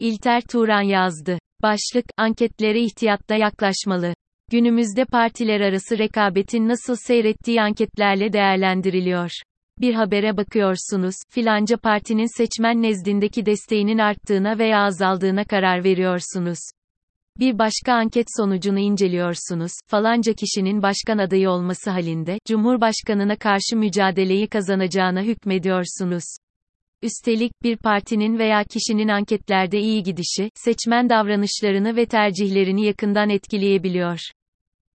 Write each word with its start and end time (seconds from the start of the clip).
İlter 0.00 0.42
Turan 0.42 0.82
yazdı. 0.82 1.38
Başlık, 1.62 2.04
anketlere 2.16 2.80
ihtiyatta 2.80 3.34
yaklaşmalı. 3.34 4.14
Günümüzde 4.50 5.04
partiler 5.04 5.60
arası 5.60 5.98
rekabetin 5.98 6.68
nasıl 6.68 6.96
seyrettiği 6.96 7.62
anketlerle 7.62 8.32
değerlendiriliyor. 8.32 9.30
Bir 9.80 9.94
habere 9.94 10.36
bakıyorsunuz, 10.36 11.14
filanca 11.30 11.76
partinin 11.76 12.36
seçmen 12.38 12.82
nezdindeki 12.82 13.46
desteğinin 13.46 13.98
arttığına 13.98 14.58
veya 14.58 14.78
azaldığına 14.78 15.44
karar 15.44 15.84
veriyorsunuz. 15.84 16.58
Bir 17.40 17.58
başka 17.58 17.92
anket 17.92 18.26
sonucunu 18.36 18.78
inceliyorsunuz, 18.78 19.72
falanca 19.86 20.32
kişinin 20.32 20.82
başkan 20.82 21.18
adayı 21.18 21.50
olması 21.50 21.90
halinde, 21.90 22.38
Cumhurbaşkanına 22.46 23.36
karşı 23.36 23.76
mücadeleyi 23.76 24.48
kazanacağına 24.48 25.22
hükmediyorsunuz. 25.22 26.24
Üstelik, 27.04 27.52
bir 27.62 27.76
partinin 27.76 28.38
veya 28.38 28.64
kişinin 28.64 29.08
anketlerde 29.08 29.80
iyi 29.80 30.02
gidişi, 30.02 30.50
seçmen 30.54 31.08
davranışlarını 31.08 31.96
ve 31.96 32.06
tercihlerini 32.06 32.86
yakından 32.86 33.30
etkileyebiliyor. 33.30 34.18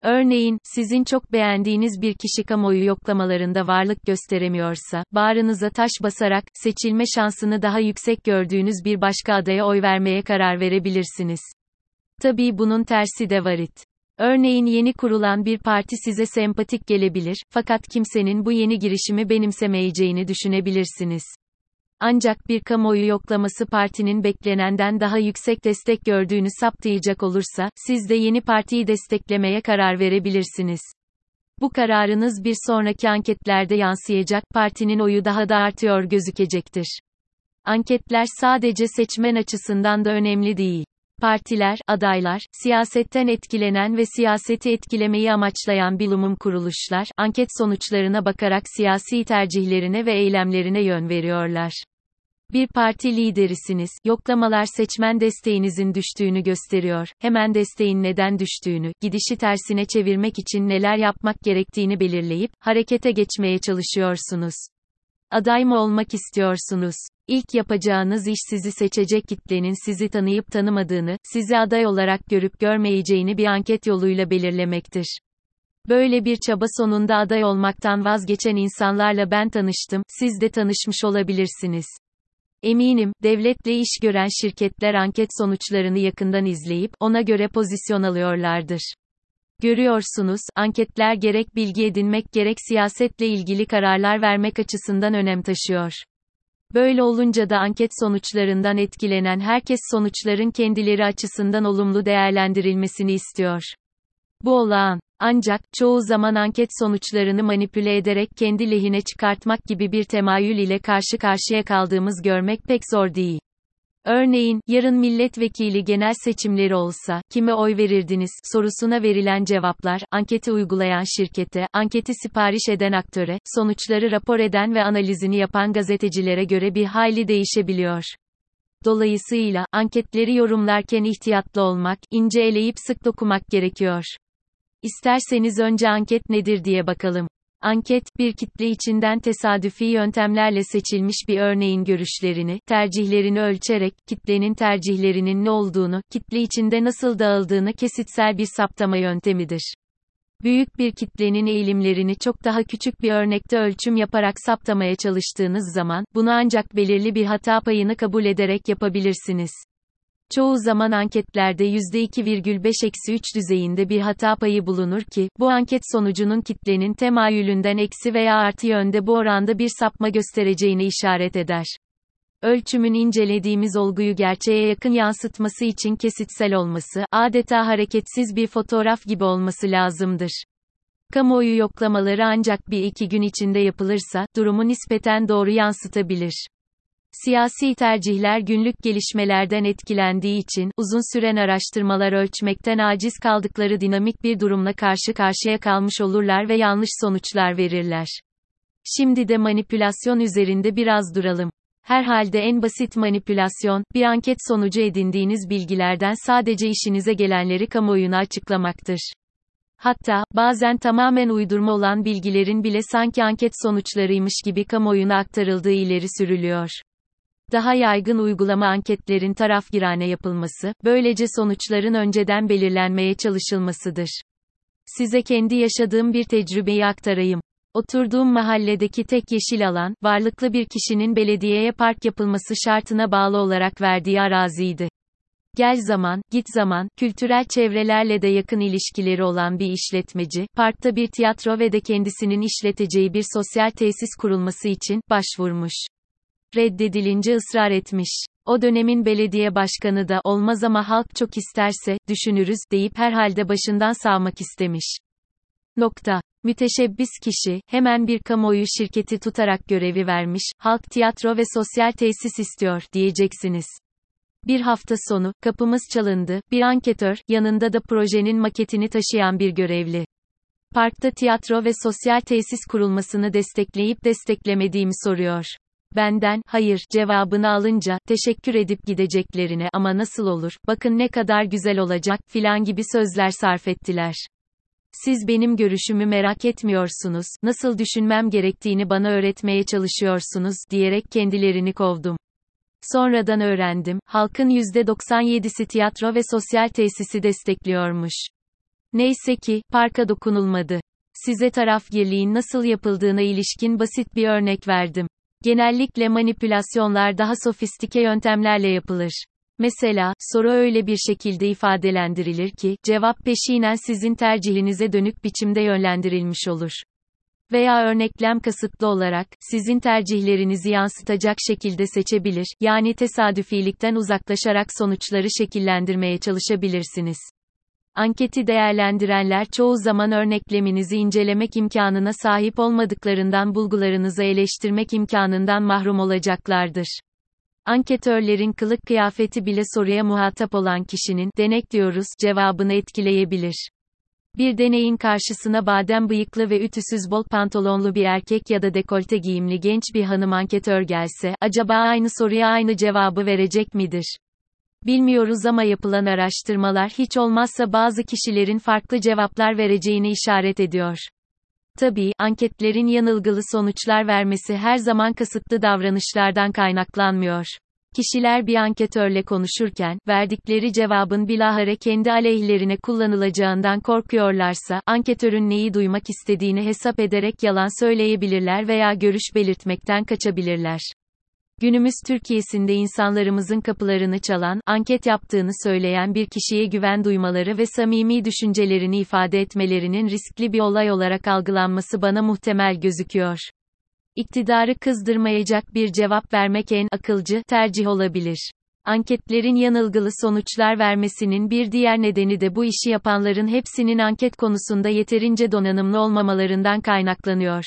Örneğin, 0.03 0.59
sizin 0.63 1.03
çok 1.03 1.31
beğendiğiniz 1.31 2.01
bir 2.01 2.13
kişi 2.13 2.43
kamuoyu 2.43 2.85
yoklamalarında 2.85 3.67
varlık 3.67 4.05
gösteremiyorsa, 4.05 5.03
bağrınıza 5.11 5.69
taş 5.69 5.91
basarak, 6.03 6.43
seçilme 6.53 7.03
şansını 7.15 7.61
daha 7.61 7.79
yüksek 7.79 8.23
gördüğünüz 8.23 8.75
bir 8.85 9.01
başka 9.01 9.33
adaya 9.33 9.65
oy 9.65 9.81
vermeye 9.81 10.21
karar 10.21 10.59
verebilirsiniz. 10.59 11.41
Tabii 12.21 12.57
bunun 12.57 12.83
tersi 12.83 13.29
de 13.29 13.43
varit. 13.43 13.83
Örneğin 14.17 14.65
yeni 14.65 14.93
kurulan 14.93 15.45
bir 15.45 15.57
parti 15.57 15.95
size 15.97 16.25
sempatik 16.25 16.87
gelebilir, 16.87 17.43
fakat 17.49 17.81
kimsenin 17.93 18.45
bu 18.45 18.51
yeni 18.51 18.79
girişimi 18.79 19.29
benimsemeyeceğini 19.29 20.27
düşünebilirsiniz. 20.27 21.23
Ancak 22.01 22.49
bir 22.49 22.61
kamuoyu 22.61 23.07
yoklaması 23.07 23.65
partinin 23.65 24.23
beklenenden 24.23 24.99
daha 24.99 25.17
yüksek 25.17 25.63
destek 25.63 26.05
gördüğünü 26.05 26.47
saptayacak 26.59 27.23
olursa, 27.23 27.69
siz 27.75 28.09
de 28.09 28.15
yeni 28.15 28.41
partiyi 28.41 28.87
desteklemeye 28.87 29.61
karar 29.61 29.99
verebilirsiniz. 29.99 30.81
Bu 31.61 31.69
kararınız 31.69 32.43
bir 32.43 32.55
sonraki 32.67 33.09
anketlerde 33.09 33.75
yansıyacak, 33.75 34.43
partinin 34.53 34.99
oyu 34.99 35.25
daha 35.25 35.49
da 35.49 35.55
artıyor 35.55 36.03
gözükecektir. 36.03 36.99
Anketler 37.65 38.25
sadece 38.39 38.87
seçmen 38.87 39.35
açısından 39.35 40.05
da 40.05 40.09
önemli 40.09 40.57
değil. 40.57 40.85
Partiler, 41.21 41.79
adaylar, 41.87 42.41
siyasetten 42.51 43.27
etkilenen 43.27 43.97
ve 43.97 44.05
siyaseti 44.05 44.71
etkilemeyi 44.71 45.33
amaçlayan 45.33 45.99
bilumum 45.99 46.35
kuruluşlar, 46.35 47.07
anket 47.17 47.49
sonuçlarına 47.57 48.25
bakarak 48.25 48.63
siyasi 48.75 49.23
tercihlerine 49.23 50.05
ve 50.05 50.13
eylemlerine 50.13 50.83
yön 50.83 51.09
veriyorlar. 51.09 51.83
Bir 52.53 52.67
parti 52.67 53.15
liderisiniz, 53.15 53.89
yoklamalar 54.05 54.65
seçmen 54.65 55.19
desteğinizin 55.19 55.93
düştüğünü 55.93 56.43
gösteriyor, 56.43 57.07
hemen 57.19 57.53
desteğin 57.53 58.03
neden 58.03 58.39
düştüğünü, 58.39 58.91
gidişi 59.01 59.37
tersine 59.39 59.85
çevirmek 59.85 60.39
için 60.39 60.69
neler 60.69 60.97
yapmak 60.97 61.35
gerektiğini 61.43 61.99
belirleyip, 61.99 62.51
harekete 62.59 63.11
geçmeye 63.11 63.59
çalışıyorsunuz. 63.59 64.53
Aday 65.31 65.65
mı 65.65 65.79
olmak 65.79 66.13
istiyorsunuz? 66.13 66.95
İlk 67.27 67.53
yapacağınız 67.53 68.27
iş 68.27 68.39
sizi 68.49 68.71
seçecek 68.71 69.23
kitlenin 69.27 69.85
sizi 69.85 70.09
tanıyıp 70.09 70.47
tanımadığını, 70.51 71.17
sizi 71.33 71.57
aday 71.57 71.85
olarak 71.85 72.25
görüp 72.29 72.59
görmeyeceğini 72.59 73.37
bir 73.37 73.45
anket 73.45 73.87
yoluyla 73.87 74.29
belirlemektir. 74.29 75.19
Böyle 75.89 76.25
bir 76.25 76.37
çaba 76.47 76.65
sonunda 76.77 77.15
aday 77.15 77.43
olmaktan 77.43 78.05
vazgeçen 78.05 78.55
insanlarla 78.55 79.31
ben 79.31 79.49
tanıştım, 79.49 80.03
siz 80.07 80.41
de 80.41 80.49
tanışmış 80.49 81.03
olabilirsiniz. 81.03 81.85
Eminim, 82.63 83.13
devletle 83.23 83.77
iş 83.77 83.99
gören 84.01 84.27
şirketler 84.41 84.93
anket 84.93 85.29
sonuçlarını 85.37 85.99
yakından 85.99 86.45
izleyip, 86.45 86.91
ona 86.99 87.21
göre 87.21 87.47
pozisyon 87.47 88.03
alıyorlardır. 88.03 88.93
Görüyorsunuz, 89.61 90.41
anketler 90.55 91.13
gerek 91.13 91.55
bilgi 91.55 91.85
edinmek 91.85 92.31
gerek 92.31 92.57
siyasetle 92.67 93.27
ilgili 93.27 93.65
kararlar 93.65 94.21
vermek 94.21 94.59
açısından 94.59 95.13
önem 95.13 95.41
taşıyor. 95.41 95.93
Böyle 96.73 97.03
olunca 97.03 97.49
da 97.49 97.57
anket 97.57 97.91
sonuçlarından 97.99 98.77
etkilenen 98.77 99.39
herkes 99.39 99.79
sonuçların 99.91 100.51
kendileri 100.51 101.05
açısından 101.05 101.63
olumlu 101.63 102.05
değerlendirilmesini 102.05 103.13
istiyor. 103.13 103.61
Bu 104.43 104.51
olağan. 104.59 104.99
Ancak, 105.19 105.61
çoğu 105.73 106.01
zaman 106.01 106.35
anket 106.35 106.69
sonuçlarını 106.79 107.43
manipüle 107.43 107.97
ederek 107.97 108.29
kendi 108.37 108.71
lehine 108.71 109.01
çıkartmak 109.01 109.59
gibi 109.63 109.91
bir 109.91 110.03
temayül 110.03 110.57
ile 110.57 110.79
karşı 110.79 111.17
karşıya 111.19 111.63
kaldığımız 111.63 112.21
görmek 112.23 112.63
pek 112.63 112.81
zor 112.91 113.13
değil. 113.13 113.39
Örneğin, 114.05 114.61
yarın 114.67 114.95
milletvekili 114.95 115.83
genel 115.83 116.13
seçimleri 116.23 116.75
olsa, 116.75 117.21
kime 117.29 117.53
oy 117.53 117.77
verirdiniz, 117.77 118.31
sorusuna 118.53 119.03
verilen 119.03 119.45
cevaplar, 119.45 120.01
anketi 120.11 120.51
uygulayan 120.51 121.03
şirkete, 121.17 121.67
anketi 121.73 122.13
sipariş 122.23 122.69
eden 122.69 122.91
aktöre, 122.91 123.39
sonuçları 123.55 124.11
rapor 124.11 124.39
eden 124.39 124.75
ve 124.75 124.83
analizini 124.83 125.37
yapan 125.37 125.73
gazetecilere 125.73 126.43
göre 126.43 126.75
bir 126.75 126.85
hayli 126.85 127.27
değişebiliyor. 127.27 128.03
Dolayısıyla, 128.85 129.65
anketleri 129.71 130.35
yorumlarken 130.35 131.03
ihtiyatlı 131.03 131.61
olmak, 131.61 131.99
ince 132.11 132.41
eleyip 132.41 132.75
sık 132.77 133.05
dokumak 133.05 133.47
gerekiyor. 133.47 134.03
İsterseniz 134.83 135.59
önce 135.59 135.89
anket 135.89 136.29
nedir 136.29 136.63
diye 136.63 136.87
bakalım. 136.87 137.27
Anket, 137.61 138.03
bir 138.19 138.33
kitle 138.33 138.69
içinden 138.69 139.19
tesadüfi 139.19 139.85
yöntemlerle 139.85 140.63
seçilmiş 140.63 141.15
bir 141.27 141.39
örneğin 141.39 141.83
görüşlerini, 141.83 142.59
tercihlerini 142.67 143.41
ölçerek, 143.41 143.93
kitlenin 144.07 144.53
tercihlerinin 144.53 145.45
ne 145.45 145.51
olduğunu, 145.51 146.01
kitle 146.11 146.41
içinde 146.41 146.83
nasıl 146.83 147.19
dağıldığını 147.19 147.73
kesitsel 147.73 148.37
bir 148.37 148.47
saptama 148.55 148.97
yöntemidir. 148.97 149.73
Büyük 150.43 150.77
bir 150.77 150.91
kitlenin 150.91 151.45
eğilimlerini 151.45 152.15
çok 152.15 152.43
daha 152.43 152.63
küçük 152.63 153.01
bir 153.01 153.11
örnekte 153.11 153.57
ölçüm 153.57 153.95
yaparak 153.95 154.35
saptamaya 154.45 154.95
çalıştığınız 154.95 155.73
zaman, 155.73 156.05
bunu 156.15 156.31
ancak 156.31 156.75
belirli 156.75 157.15
bir 157.15 157.25
hata 157.25 157.61
payını 157.61 157.95
kabul 157.95 158.25
ederek 158.25 158.69
yapabilirsiniz. 158.69 159.51
Çoğu 160.35 160.57
zaman 160.57 160.91
anketlerde 160.91 161.65
%2,5-3 161.65 163.35
düzeyinde 163.35 163.89
bir 163.89 164.01
hata 164.01 164.35
payı 164.35 164.65
bulunur 164.65 165.01
ki, 165.01 165.29
bu 165.39 165.49
anket 165.49 165.81
sonucunun 165.91 166.41
kitlenin 166.41 166.93
temayülünden 166.93 167.77
eksi 167.77 168.13
veya 168.13 168.35
artı 168.35 168.67
yönde 168.67 169.07
bu 169.07 169.13
oranda 169.13 169.59
bir 169.59 169.69
sapma 169.79 170.09
göstereceğini 170.09 170.85
işaret 170.85 171.35
eder. 171.35 171.65
Ölçümün 172.41 172.93
incelediğimiz 172.93 173.77
olguyu 173.77 174.15
gerçeğe 174.15 174.67
yakın 174.67 174.91
yansıtması 174.91 175.65
için 175.65 175.95
kesitsel 175.95 176.53
olması, 176.53 177.05
adeta 177.11 177.67
hareketsiz 177.67 178.35
bir 178.35 178.47
fotoğraf 178.47 179.05
gibi 179.05 179.23
olması 179.23 179.67
lazımdır. 179.71 180.43
Kamuoyu 181.13 181.57
yoklamaları 181.57 182.25
ancak 182.25 182.69
bir 182.69 182.83
iki 182.83 183.09
gün 183.09 183.21
içinde 183.21 183.59
yapılırsa, 183.59 184.25
durumu 184.35 184.67
nispeten 184.67 185.27
doğru 185.27 185.49
yansıtabilir. 185.49 186.47
Siyasi 187.11 187.75
tercihler 187.75 188.39
günlük 188.39 188.75
gelişmelerden 188.83 189.63
etkilendiği 189.63 190.39
için, 190.39 190.71
uzun 190.77 191.13
süren 191.13 191.35
araştırmalar 191.35 192.13
ölçmekten 192.13 192.77
aciz 192.77 193.13
kaldıkları 193.23 193.81
dinamik 193.81 194.23
bir 194.23 194.39
durumla 194.39 194.73
karşı 194.73 195.13
karşıya 195.13 195.59
kalmış 195.59 196.01
olurlar 196.01 196.49
ve 196.49 196.55
yanlış 196.55 196.89
sonuçlar 197.01 197.57
verirler. 197.57 198.07
Şimdi 198.97 199.27
de 199.27 199.37
manipülasyon 199.37 200.19
üzerinde 200.19 200.75
biraz 200.75 201.15
duralım. 201.15 201.51
Herhalde 201.81 202.39
en 202.39 202.61
basit 202.61 202.97
manipülasyon, 202.97 203.83
bir 203.93 204.03
anket 204.03 204.37
sonucu 204.47 204.81
edindiğiniz 204.81 205.49
bilgilerden 205.49 206.13
sadece 206.25 206.67
işinize 206.67 207.13
gelenleri 207.13 207.67
kamuoyuna 207.67 208.17
açıklamaktır. 208.17 209.13
Hatta, 209.77 210.23
bazen 210.35 210.77
tamamen 210.77 211.29
uydurma 211.29 211.73
olan 211.73 212.05
bilgilerin 212.05 212.63
bile 212.63 212.79
sanki 212.81 213.23
anket 213.23 213.51
sonuçlarıymış 213.63 214.41
gibi 214.45 214.65
kamuoyuna 214.65 215.17
aktarıldığı 215.17 215.71
ileri 215.71 216.05
sürülüyor. 216.17 216.69
Daha 217.51 217.73
yaygın 217.73 218.17
uygulama 218.17 218.65
anketlerin 218.65 219.33
tarafgirane 219.33 220.07
yapılması, 220.07 220.73
böylece 220.83 221.25
sonuçların 221.35 221.93
önceden 221.93 222.49
belirlenmeye 222.49 223.13
çalışılmasıdır. 223.13 224.21
Size 224.85 225.21
kendi 225.21 225.55
yaşadığım 225.55 226.13
bir 226.13 226.23
tecrübeyi 226.23 226.85
aktarayım. 226.85 227.41
Oturduğum 227.73 228.33
mahalledeki 228.33 229.03
tek 229.03 229.23
yeşil 229.31 229.69
alan, 229.69 229.95
varlıklı 230.03 230.53
bir 230.53 230.65
kişinin 230.65 231.15
belediyeye 231.15 231.71
park 231.71 232.05
yapılması 232.05 232.53
şartına 232.65 233.11
bağlı 233.11 233.37
olarak 233.37 233.81
verdiği 233.81 234.21
araziydi. 234.21 234.89
Gel 235.57 235.75
zaman, 235.81 236.21
git 236.31 236.45
zaman, 236.53 236.89
kültürel 236.97 237.45
çevrelerle 237.45 238.21
de 238.21 238.27
yakın 238.27 238.59
ilişkileri 238.59 239.23
olan 239.23 239.59
bir 239.59 239.71
işletmeci, 239.71 240.47
parkta 240.55 240.95
bir 240.95 241.07
tiyatro 241.07 241.59
ve 241.59 241.71
de 241.71 241.79
kendisinin 241.79 242.41
işleteceği 242.41 243.13
bir 243.13 243.25
sosyal 243.33 243.69
tesis 243.69 244.09
kurulması 244.19 244.67
için 244.67 245.01
başvurmuş 245.09 245.73
reddedilince 246.55 247.35
ısrar 247.35 247.71
etmiş. 247.71 248.25
O 248.45 248.61
dönemin 248.61 249.05
belediye 249.05 249.55
başkanı 249.55 250.07
da 250.07 250.21
olmaz 250.23 250.63
ama 250.63 250.89
halk 250.89 251.15
çok 251.15 251.37
isterse 251.37 251.97
düşünürüz 252.09 252.59
deyip 252.71 252.97
herhalde 252.97 253.49
başından 253.49 254.03
sağmak 254.03 254.41
istemiş. 254.41 254.97
Nokta. 255.77 256.21
Müteşebbis 256.43 257.09
kişi 257.23 257.61
hemen 257.67 258.07
bir 258.07 258.19
kamuoyu 258.19 258.65
şirketi 258.77 259.19
tutarak 259.19 259.67
görevi 259.67 260.07
vermiş. 260.07 260.51
Halk 260.57 260.83
tiyatro 260.83 261.37
ve 261.37 261.43
sosyal 261.53 261.91
tesis 261.91 262.39
istiyor 262.39 262.83
diyeceksiniz. 262.93 263.65
Bir 264.47 264.61
hafta 264.61 264.95
sonu, 265.09 265.33
kapımız 265.41 265.81
çalındı, 265.93 266.41
bir 266.51 266.61
anketör, 266.61 267.17
yanında 267.27 267.73
da 267.73 267.79
projenin 267.79 268.39
maketini 268.39 268.89
taşıyan 268.89 269.39
bir 269.39 269.49
görevli. 269.49 270.05
Parkta 270.73 271.11
tiyatro 271.11 271.63
ve 271.63 271.71
sosyal 271.83 272.21
tesis 272.21 272.59
kurulmasını 272.69 273.33
destekleyip 273.33 274.03
desteklemediğimi 274.03 274.93
soruyor. 275.05 275.45
Benden, 275.95 276.41
hayır, 276.47 276.81
cevabını 276.91 277.49
alınca, 277.49 277.99
teşekkür 278.07 278.55
edip 278.55 278.85
gideceklerine 278.85 279.69
ama 279.73 279.97
nasıl 279.97 280.27
olur, 280.27 280.57
bakın 280.67 280.97
ne 280.97 281.07
kadar 281.07 281.43
güzel 281.43 281.79
olacak, 281.79 282.19
filan 282.27 282.63
gibi 282.63 282.81
sözler 282.91 283.29
sarf 283.29 283.67
ettiler. 283.67 284.13
Siz 284.91 285.27
benim 285.27 285.55
görüşümü 285.55 286.05
merak 286.05 286.45
etmiyorsunuz, 286.45 287.25
nasıl 287.43 287.77
düşünmem 287.77 288.29
gerektiğini 288.29 288.89
bana 288.89 289.09
öğretmeye 289.09 289.63
çalışıyorsunuz, 289.63 290.55
diyerek 290.69 291.03
kendilerini 291.11 291.73
kovdum. 291.73 292.17
Sonradan 292.81 293.41
öğrendim, 293.41 293.99
halkın 294.05 294.49
%97'si 294.49 295.65
tiyatro 295.65 296.15
ve 296.15 296.21
sosyal 296.31 296.67
tesisi 296.67 297.23
destekliyormuş. 297.23 298.13
Neyse 298.93 299.35
ki, 299.35 299.61
parka 299.71 300.09
dokunulmadı. 300.09 300.79
Size 301.13 301.49
tarafgirliğin 301.49 302.33
nasıl 302.33 302.63
yapıldığına 302.63 303.21
ilişkin 303.21 303.79
basit 303.79 304.15
bir 304.15 304.27
örnek 304.27 304.67
verdim. 304.67 305.07
Genellikle 305.43 306.09
manipülasyonlar 306.09 307.17
daha 307.17 307.33
sofistike 307.43 308.01
yöntemlerle 308.01 308.67
yapılır. 308.67 309.25
Mesela, 309.59 310.13
soru 310.19 310.51
öyle 310.51 310.87
bir 310.87 310.97
şekilde 310.97 311.49
ifadelendirilir 311.49 312.49
ki, 312.49 312.77
cevap 312.83 313.17
peşinen 313.25 313.75
sizin 313.87 314.15
tercihinize 314.15 314.93
dönük 314.93 315.23
biçimde 315.23 315.61
yönlendirilmiş 315.61 316.47
olur. 316.47 316.71
Veya 317.51 317.83
örneklem 317.83 318.39
kasıtlı 318.39 318.87
olarak, 318.87 319.27
sizin 319.39 319.79
tercihlerinizi 319.79 320.69
yansıtacak 320.69 321.37
şekilde 321.47 321.87
seçebilir, 321.87 322.47
yani 322.59 322.93
tesadüfilikten 322.93 323.95
uzaklaşarak 323.95 324.67
sonuçları 324.77 325.27
şekillendirmeye 325.37 326.17
çalışabilirsiniz. 326.17 327.17
Anketi 327.95 328.47
değerlendirenler 328.47 329.47
çoğu 329.51 329.77
zaman 329.77 330.11
örnekleminizi 330.11 330.97
incelemek 330.97 331.57
imkanına 331.57 332.11
sahip 332.13 332.59
olmadıklarından 332.59 333.55
bulgularınızı 333.55 334.23
eleştirmek 334.23 334.93
imkanından 334.93 335.63
mahrum 335.63 335.99
olacaklardır. 335.99 336.99
Anketörlerin 337.65 338.51
kılık 338.51 338.79
kıyafeti 338.87 339.45
bile 339.45 339.61
soruya 339.75 340.03
muhatap 340.03 340.55
olan 340.55 340.83
kişinin, 340.83 341.31
denek 341.37 341.71
diyoruz, 341.71 342.05
cevabını 342.21 342.73
etkileyebilir. 342.73 343.69
Bir 344.37 344.57
deneyin 344.57 344.97
karşısına 344.97 345.65
badem 345.65 346.09
bıyıklı 346.09 346.49
ve 346.49 346.65
ütüsüz 346.65 347.11
bol 347.11 347.23
pantolonlu 347.23 347.95
bir 347.95 348.03
erkek 348.03 348.49
ya 348.49 348.61
da 348.61 348.73
dekolte 348.73 349.17
giyimli 349.17 349.59
genç 349.59 349.83
bir 349.93 350.03
hanım 350.03 350.33
anketör 350.33 350.81
gelse, 350.81 351.35
acaba 351.41 351.73
aynı 351.73 352.07
soruya 352.17 352.47
aynı 352.47 352.77
cevabı 352.77 353.25
verecek 353.25 353.73
midir? 353.73 354.17
Bilmiyoruz 354.85 355.45
ama 355.45 355.63
yapılan 355.63 356.05
araştırmalar 356.05 356.89
hiç 356.89 357.17
olmazsa 357.17 357.73
bazı 357.73 358.03
kişilerin 358.03 358.57
farklı 358.57 359.01
cevaplar 359.01 359.57
vereceğini 359.57 360.11
işaret 360.11 360.59
ediyor. 360.59 360.97
Tabii, 361.79 362.11
anketlerin 362.19 362.87
yanılgılı 362.87 363.41
sonuçlar 363.51 364.07
vermesi 364.07 364.57
her 364.57 364.77
zaman 364.77 365.13
kasıtlı 365.13 365.61
davranışlardan 365.61 366.51
kaynaklanmıyor. 366.51 367.45
Kişiler 367.95 368.47
bir 368.47 368.55
anketörle 368.55 369.23
konuşurken, 369.23 369.99
verdikleri 370.07 370.73
cevabın 370.73 371.27
bilahare 371.27 371.75
kendi 371.75 372.11
aleyhlerine 372.11 372.77
kullanılacağından 372.77 373.79
korkuyorlarsa, 373.79 374.81
anketörün 374.85 375.49
neyi 375.49 375.73
duymak 375.73 376.03
istediğini 376.09 376.65
hesap 376.65 376.99
ederek 376.99 377.43
yalan 377.43 377.83
söyleyebilirler 377.85 378.67
veya 378.67 378.93
görüş 378.93 379.35
belirtmekten 379.35 380.03
kaçabilirler. 380.03 380.79
Günümüz 381.61 381.93
Türkiye'sinde 382.07 382.73
insanlarımızın 382.73 383.61
kapılarını 383.61 384.19
çalan, 384.19 384.61
anket 384.65 385.05
yaptığını 385.05 385.51
söyleyen 385.63 386.15
bir 386.15 386.27
kişiye 386.27 386.65
güven 386.65 387.03
duymaları 387.03 387.57
ve 387.57 387.65
samimi 387.65 388.25
düşüncelerini 388.25 388.99
ifade 388.99 389.41
etmelerinin 389.41 390.09
riskli 390.09 390.53
bir 390.53 390.59
olay 390.59 390.91
olarak 390.91 391.27
algılanması 391.27 392.01
bana 392.01 392.21
muhtemel 392.21 392.79
gözüküyor. 392.81 393.37
İktidarı 394.15 394.75
kızdırmayacak 394.75 395.73
bir 395.73 395.91
cevap 395.91 396.33
vermek 396.33 396.71
en 396.71 396.87
akılcı 396.91 397.43
tercih 397.47 397.87
olabilir. 397.87 398.51
Anketlerin 398.85 399.55
yanılgılı 399.55 400.09
sonuçlar 400.21 400.79
vermesinin 400.79 401.49
bir 401.49 401.71
diğer 401.71 402.01
nedeni 402.01 402.41
de 402.41 402.55
bu 402.55 402.65
işi 402.65 402.89
yapanların 402.89 403.47
hepsinin 403.47 403.99
anket 403.99 404.35
konusunda 404.35 404.89
yeterince 404.89 405.51
donanımlı 405.51 405.99
olmamalarından 405.99 406.81
kaynaklanıyor. 406.81 407.63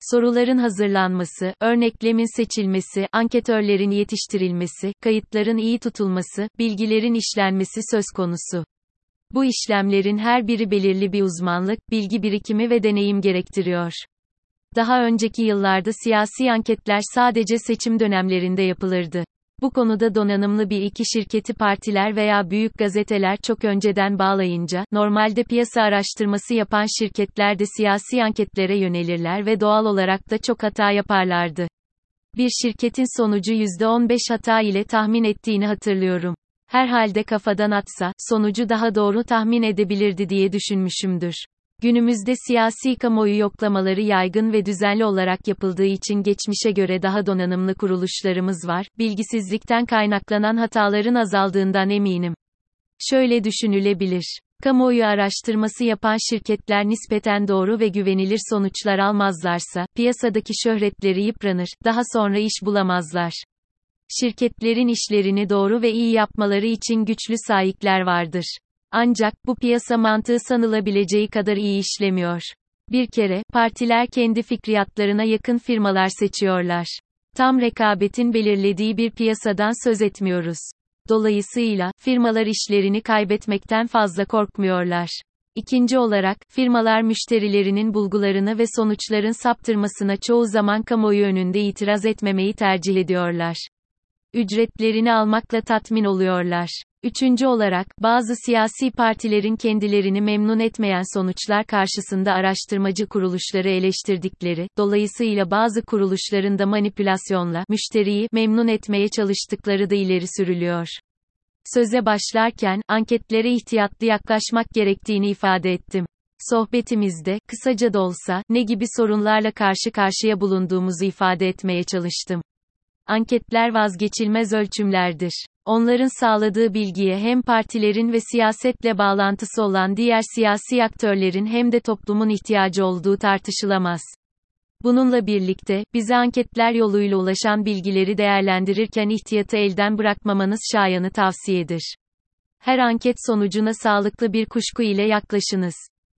Soruların 0.00 0.58
hazırlanması, 0.58 1.54
örneklemin 1.60 2.36
seçilmesi, 2.36 3.08
anketörlerin 3.12 3.90
yetiştirilmesi, 3.90 4.92
kayıtların 5.00 5.56
iyi 5.56 5.78
tutulması, 5.78 6.48
bilgilerin 6.58 7.14
işlenmesi 7.14 7.80
söz 7.90 8.04
konusu. 8.16 8.64
Bu 9.30 9.44
işlemlerin 9.44 10.18
her 10.18 10.46
biri 10.46 10.70
belirli 10.70 11.12
bir 11.12 11.22
uzmanlık, 11.22 11.90
bilgi 11.90 12.22
birikimi 12.22 12.70
ve 12.70 12.82
deneyim 12.82 13.20
gerektiriyor. 13.20 13.92
Daha 14.76 15.04
önceki 15.04 15.42
yıllarda 15.42 15.90
siyasi 16.04 16.52
anketler 16.52 17.00
sadece 17.14 17.58
seçim 17.58 18.00
dönemlerinde 18.00 18.62
yapılırdı. 18.62 19.24
Bu 19.62 19.70
konuda 19.70 20.14
donanımlı 20.14 20.70
bir 20.70 20.82
iki 20.82 21.02
şirketi 21.06 21.54
partiler 21.54 22.16
veya 22.16 22.50
büyük 22.50 22.78
gazeteler 22.78 23.36
çok 23.42 23.64
önceden 23.64 24.18
bağlayınca, 24.18 24.84
normalde 24.92 25.44
piyasa 25.44 25.82
araştırması 25.82 26.54
yapan 26.54 26.86
şirketler 26.98 27.58
de 27.58 27.64
siyasi 27.76 28.24
anketlere 28.24 28.78
yönelirler 28.78 29.46
ve 29.46 29.60
doğal 29.60 29.84
olarak 29.84 30.30
da 30.30 30.38
çok 30.38 30.62
hata 30.62 30.90
yaparlardı. 30.90 31.68
Bir 32.36 32.50
şirketin 32.62 33.20
sonucu 33.20 33.52
%15 33.52 34.18
hata 34.28 34.60
ile 34.60 34.84
tahmin 34.84 35.24
ettiğini 35.24 35.66
hatırlıyorum. 35.66 36.34
Herhalde 36.66 37.22
kafadan 37.22 37.70
atsa, 37.70 38.12
sonucu 38.18 38.68
daha 38.68 38.94
doğru 38.94 39.24
tahmin 39.24 39.62
edebilirdi 39.62 40.28
diye 40.28 40.52
düşünmüşümdür. 40.52 41.34
Günümüzde 41.82 42.32
siyasi 42.46 42.96
kamuoyu 42.96 43.38
yoklamaları 43.38 44.00
yaygın 44.00 44.52
ve 44.52 44.66
düzenli 44.66 45.04
olarak 45.04 45.48
yapıldığı 45.48 45.84
için 45.84 46.22
geçmişe 46.22 46.70
göre 46.70 47.02
daha 47.02 47.26
donanımlı 47.26 47.74
kuruluşlarımız 47.74 48.68
var, 48.68 48.86
bilgisizlikten 48.98 49.86
kaynaklanan 49.86 50.56
hataların 50.56 51.14
azaldığından 51.14 51.90
eminim. 51.90 52.34
Şöyle 52.98 53.44
düşünülebilir. 53.44 54.38
Kamuoyu 54.62 55.04
araştırması 55.04 55.84
yapan 55.84 56.16
şirketler 56.30 56.88
nispeten 56.88 57.48
doğru 57.48 57.80
ve 57.80 57.88
güvenilir 57.88 58.40
sonuçlar 58.50 58.98
almazlarsa, 58.98 59.86
piyasadaki 59.96 60.52
şöhretleri 60.62 61.24
yıpranır, 61.24 61.68
daha 61.84 62.00
sonra 62.12 62.38
iş 62.38 62.62
bulamazlar. 62.62 63.32
Şirketlerin 64.20 64.88
işlerini 64.88 65.50
doğru 65.50 65.82
ve 65.82 65.92
iyi 65.92 66.12
yapmaları 66.12 66.66
için 66.66 67.04
güçlü 67.04 67.34
sahipler 67.46 68.00
vardır. 68.00 68.58
Ancak, 68.90 69.34
bu 69.46 69.54
piyasa 69.54 69.96
mantığı 69.96 70.36
sanılabileceği 70.38 71.28
kadar 71.28 71.56
iyi 71.56 71.80
işlemiyor. 71.80 72.42
Bir 72.92 73.06
kere, 73.06 73.42
partiler 73.52 74.06
kendi 74.06 74.42
fikriyatlarına 74.42 75.24
yakın 75.24 75.58
firmalar 75.58 76.08
seçiyorlar. 76.08 76.98
Tam 77.36 77.60
rekabetin 77.60 78.34
belirlediği 78.34 78.96
bir 78.96 79.10
piyasadan 79.10 79.88
söz 79.88 80.02
etmiyoruz. 80.02 80.58
Dolayısıyla, 81.08 81.92
firmalar 81.98 82.46
işlerini 82.46 83.00
kaybetmekten 83.00 83.86
fazla 83.86 84.24
korkmuyorlar. 84.24 85.08
İkinci 85.54 85.98
olarak, 85.98 86.36
firmalar 86.48 87.02
müşterilerinin 87.02 87.94
bulgularını 87.94 88.58
ve 88.58 88.64
sonuçların 88.76 89.42
saptırmasına 89.42 90.16
çoğu 90.16 90.46
zaman 90.46 90.82
kamuoyu 90.82 91.24
önünde 91.24 91.60
itiraz 91.60 92.06
etmemeyi 92.06 92.52
tercih 92.52 92.96
ediyorlar. 92.96 93.68
Ücretlerini 94.34 95.12
almakla 95.12 95.60
tatmin 95.60 96.04
oluyorlar. 96.04 96.82
Üçüncü 97.02 97.46
olarak, 97.46 97.86
bazı 98.02 98.34
siyasi 98.46 98.90
partilerin 98.90 99.56
kendilerini 99.56 100.20
memnun 100.20 100.58
etmeyen 100.58 101.18
sonuçlar 101.18 101.66
karşısında 101.66 102.32
araştırmacı 102.32 103.06
kuruluşları 103.06 103.68
eleştirdikleri, 103.68 104.68
dolayısıyla 104.78 105.50
bazı 105.50 105.82
kuruluşların 105.82 106.58
da 106.58 106.66
manipülasyonla, 106.66 107.64
müşteriyi, 107.68 108.28
memnun 108.32 108.68
etmeye 108.68 109.08
çalıştıkları 109.08 109.90
da 109.90 109.94
ileri 109.94 110.26
sürülüyor. 110.36 110.86
Söze 111.74 112.06
başlarken, 112.06 112.82
anketlere 112.88 113.52
ihtiyatlı 113.52 114.06
yaklaşmak 114.06 114.66
gerektiğini 114.74 115.30
ifade 115.30 115.72
ettim. 115.72 116.06
Sohbetimizde, 116.50 117.40
kısaca 117.46 117.92
da 117.92 118.00
olsa, 118.00 118.42
ne 118.48 118.62
gibi 118.62 118.84
sorunlarla 118.96 119.50
karşı 119.50 119.90
karşıya 119.92 120.40
bulunduğumuzu 120.40 121.04
ifade 121.04 121.48
etmeye 121.48 121.84
çalıştım. 121.84 122.42
Anketler 123.08 123.74
vazgeçilmez 123.74 124.52
ölçümlerdir. 124.52 125.46
Onların 125.64 126.20
sağladığı 126.20 126.74
bilgiye 126.74 127.18
hem 127.18 127.42
partilerin 127.42 128.12
ve 128.12 128.20
siyasetle 128.20 128.98
bağlantısı 128.98 129.62
olan 129.62 129.96
diğer 129.96 130.20
siyasi 130.34 130.84
aktörlerin 130.84 131.46
hem 131.46 131.72
de 131.72 131.80
toplumun 131.80 132.28
ihtiyacı 132.28 132.84
olduğu 132.84 133.16
tartışılamaz. 133.16 134.00
Bununla 134.82 135.26
birlikte, 135.26 135.84
bize 135.94 136.16
anketler 136.16 136.72
yoluyla 136.72 137.16
ulaşan 137.16 137.64
bilgileri 137.64 138.18
değerlendirirken 138.18 139.08
ihtiyatı 139.08 139.56
elden 139.56 139.98
bırakmamanız 139.98 140.60
şayanı 140.72 141.10
tavsiyedir. 141.10 141.96
Her 142.58 142.78
anket 142.78 143.16
sonucuna 143.26 143.74
sağlıklı 143.74 144.32
bir 144.32 144.46
kuşku 144.46 144.82
ile 144.82 145.02
yaklaşınız. 145.02 145.74